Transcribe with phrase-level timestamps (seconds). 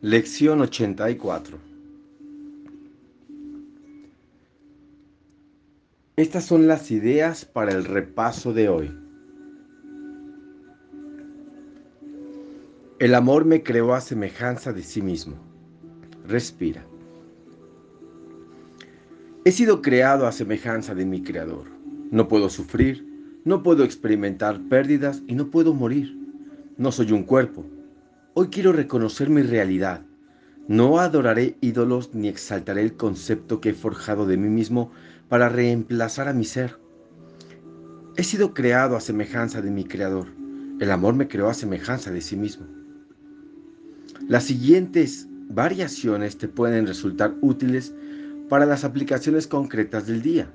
[0.00, 1.58] Lección 84
[6.14, 8.96] Estas son las ideas para el repaso de hoy.
[13.00, 15.34] El amor me creó a semejanza de sí mismo.
[16.28, 16.86] Respira.
[19.44, 21.64] He sido creado a semejanza de mi Creador.
[22.12, 23.04] No puedo sufrir,
[23.44, 26.16] no puedo experimentar pérdidas y no puedo morir.
[26.76, 27.64] No soy un cuerpo.
[28.40, 30.02] Hoy quiero reconocer mi realidad.
[30.68, 34.92] No adoraré ídolos ni exaltaré el concepto que he forjado de mí mismo
[35.28, 36.78] para reemplazar a mi ser.
[38.16, 40.28] He sido creado a semejanza de mi Creador.
[40.78, 42.64] El amor me creó a semejanza de sí mismo.
[44.28, 47.92] Las siguientes variaciones te pueden resultar útiles
[48.48, 50.48] para las aplicaciones concretas del día.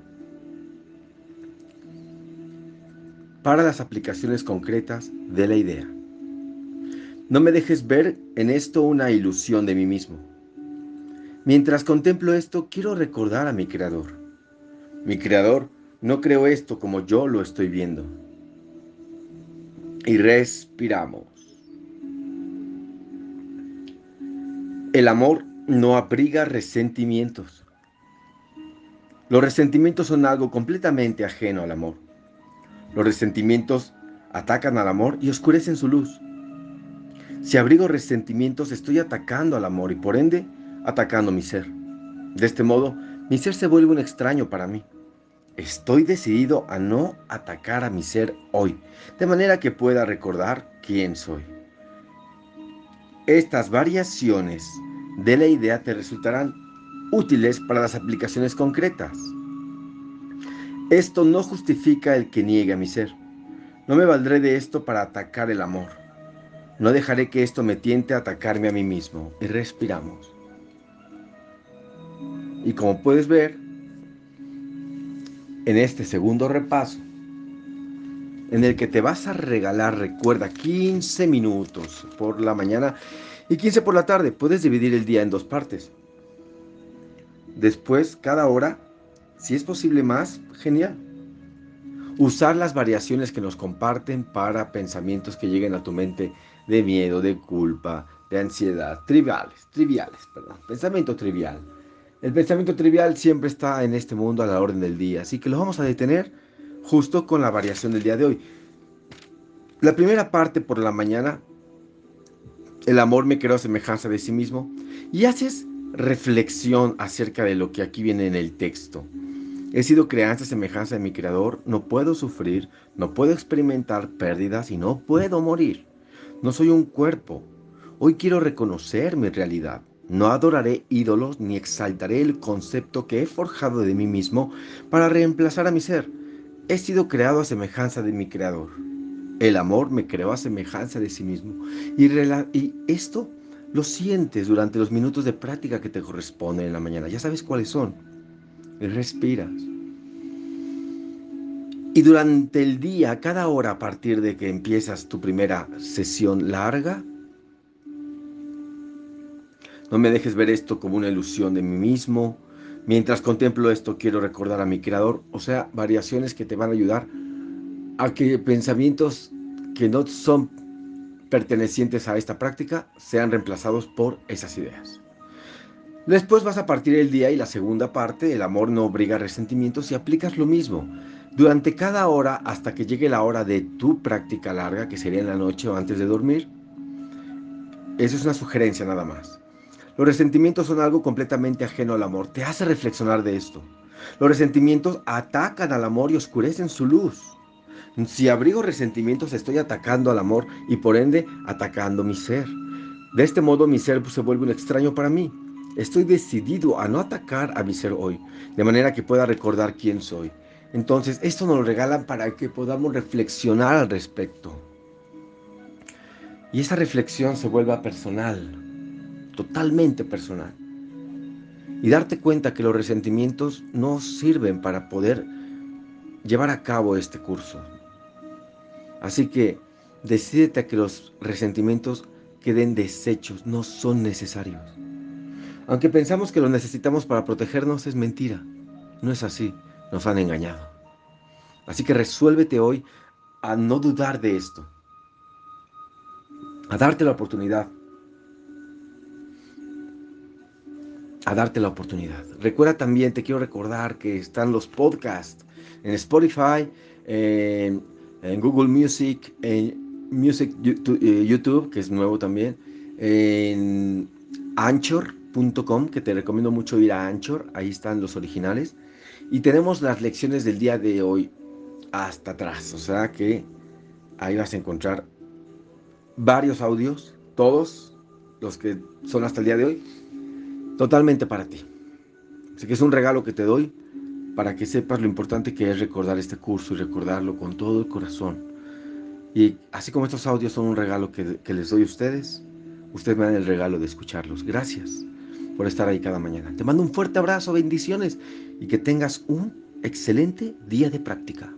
[3.42, 5.93] Para las aplicaciones concretas de la idea.
[7.30, 10.18] No me dejes ver en esto una ilusión de mí mismo.
[11.46, 14.18] Mientras contemplo esto, quiero recordar a mi Creador.
[15.06, 15.70] Mi Creador
[16.02, 18.04] no creó esto como yo lo estoy viendo.
[20.04, 21.24] Y respiramos.
[24.92, 27.64] El amor no abriga resentimientos.
[29.30, 31.94] Los resentimientos son algo completamente ajeno al amor.
[32.94, 33.94] Los resentimientos
[34.32, 36.20] atacan al amor y oscurecen su luz.
[37.44, 40.46] Si abrigo resentimientos, estoy atacando al amor y por ende
[40.86, 41.66] atacando mi ser.
[42.36, 42.96] De este modo,
[43.28, 44.82] mi ser se vuelve un extraño para mí.
[45.58, 48.80] Estoy decidido a no atacar a mi ser hoy,
[49.18, 51.42] de manera que pueda recordar quién soy.
[53.26, 54.66] Estas variaciones
[55.18, 56.54] de la idea te resultarán
[57.12, 59.18] útiles para las aplicaciones concretas.
[60.88, 63.14] Esto no justifica el que niegue a mi ser.
[63.86, 66.03] No me valdré de esto para atacar el amor.
[66.78, 69.32] No dejaré que esto me tiente a atacarme a mí mismo.
[69.40, 70.32] Y respiramos.
[72.64, 73.56] Y como puedes ver,
[75.66, 76.98] en este segundo repaso,
[78.50, 82.94] en el que te vas a regalar, recuerda, 15 minutos por la mañana
[83.48, 84.32] y 15 por la tarde.
[84.32, 85.90] Puedes dividir el día en dos partes.
[87.56, 88.78] Después, cada hora,
[89.38, 90.96] si es posible más, genial.
[92.18, 96.32] Usar las variaciones que nos comparten para pensamientos que lleguen a tu mente
[96.66, 101.60] de miedo, de culpa, de ansiedad, triviales, triviales, perdón, pensamiento trivial
[102.24, 105.50] el pensamiento trivial siempre está en este mundo a la orden del día, así que
[105.50, 106.32] lo vamos a detener
[106.82, 108.40] justo con la variación del día de hoy.
[109.82, 111.42] La primera parte por la mañana,
[112.86, 114.74] el amor me creó semejanza de sí mismo,
[115.12, 119.04] y haces reflexión acerca de lo que aquí viene en el texto.
[119.74, 124.78] He sido creanza semejanza de mi creador, no puedo sufrir, no puedo experimentar pérdidas y
[124.78, 125.84] no puedo morir.
[126.44, 127.42] No soy un cuerpo.
[127.98, 129.80] Hoy quiero reconocer mi realidad.
[130.10, 134.52] No adoraré ídolos ni exaltaré el concepto que he forjado de mí mismo
[134.90, 136.10] para reemplazar a mi ser.
[136.68, 138.68] He sido creado a semejanza de mi creador.
[139.40, 141.64] El amor me creó a semejanza de sí mismo.
[141.96, 142.12] Y,
[142.52, 143.30] y esto
[143.72, 147.08] lo sientes durante los minutos de práctica que te corresponden en la mañana.
[147.08, 147.94] Ya sabes cuáles son.
[148.80, 149.73] respiras.
[151.96, 157.04] Y durante el día, cada hora a partir de que empiezas tu primera sesión larga,
[159.92, 162.36] no me dejes ver esto como una ilusión de mí mismo.
[162.84, 166.72] Mientras contemplo esto, quiero recordar a mi Creador, o sea, variaciones que te van a
[166.72, 167.06] ayudar
[167.98, 169.30] a que pensamientos
[169.76, 170.50] que no son
[171.30, 175.00] pertenecientes a esta práctica sean reemplazados por esas ideas.
[176.06, 179.20] Después vas a partir el día y la segunda parte, el amor no obliga a
[179.20, 180.88] resentimientos y aplicas lo mismo.
[181.36, 185.26] Durante cada hora hasta que llegue la hora de tu práctica larga, que sería en
[185.26, 186.48] la noche o antes de dormir.
[187.98, 189.40] Esa es una sugerencia nada más.
[189.96, 192.28] Los resentimientos son algo completamente ajeno al amor.
[192.28, 193.60] Te hace reflexionar de esto.
[194.20, 197.20] Los resentimientos atacan al amor y oscurecen su luz.
[198.06, 202.46] Si abrigo resentimientos estoy atacando al amor y por ende atacando mi ser.
[203.16, 205.32] De este modo mi ser se vuelve un extraño para mí.
[205.76, 208.20] Estoy decidido a no atacar a mi ser hoy,
[208.56, 210.30] de manera que pueda recordar quién soy.
[210.74, 214.60] Entonces, esto nos lo regalan para que podamos reflexionar al respecto.
[216.52, 220.52] Y esa reflexión se vuelva personal, totalmente personal.
[221.80, 225.24] Y darte cuenta que los resentimientos no sirven para poder
[226.24, 227.62] llevar a cabo este curso.
[229.00, 229.60] Así que
[230.02, 232.02] decídete a que los resentimientos
[232.40, 234.60] queden deshechos, no son necesarios.
[235.68, 238.42] Aunque pensamos que los necesitamos para protegernos, es mentira.
[239.02, 239.54] No es así,
[239.92, 240.68] nos han engañado.
[241.66, 242.84] Así que resuélvete hoy
[243.42, 244.66] a no dudar de esto,
[246.70, 247.68] a darte la oportunidad
[251.26, 252.24] a darte la oportunidad.
[252.40, 255.44] Recuerda también, te quiero recordar que están los podcasts
[255.82, 256.68] en Spotify,
[257.06, 257.82] en,
[258.40, 262.56] Google Music, en Music eh, YouTube, que es nuevo también,
[262.98, 264.08] en
[264.56, 268.76] Anchor.com, que te recomiendo mucho ir a Anchor, ahí están los originales.
[269.34, 271.28] Y tenemos las lecciones del día de hoy
[271.90, 273.44] hasta atrás, o sea que
[274.18, 275.04] ahí vas a encontrar
[276.16, 277.98] varios audios, todos
[278.40, 279.82] los que son hasta el día de hoy,
[280.78, 281.66] totalmente para ti.
[282.54, 283.74] Así que es un regalo que te doy
[284.36, 287.88] para que sepas lo importante que es recordar este curso y recordarlo con todo el
[287.88, 288.38] corazón.
[289.34, 292.46] Y así como estos audios son un regalo que, les doy a ustedes,
[292.92, 294.44] ustedes me dan el regalo de escucharlos.
[294.44, 295.04] Gracias
[295.56, 296.54] por estar ahí cada mañana.
[296.56, 298.18] Te mando un fuerte abrazo, bendiciones
[298.60, 299.52] y que tengas un
[299.82, 301.52] excelente día de práctica.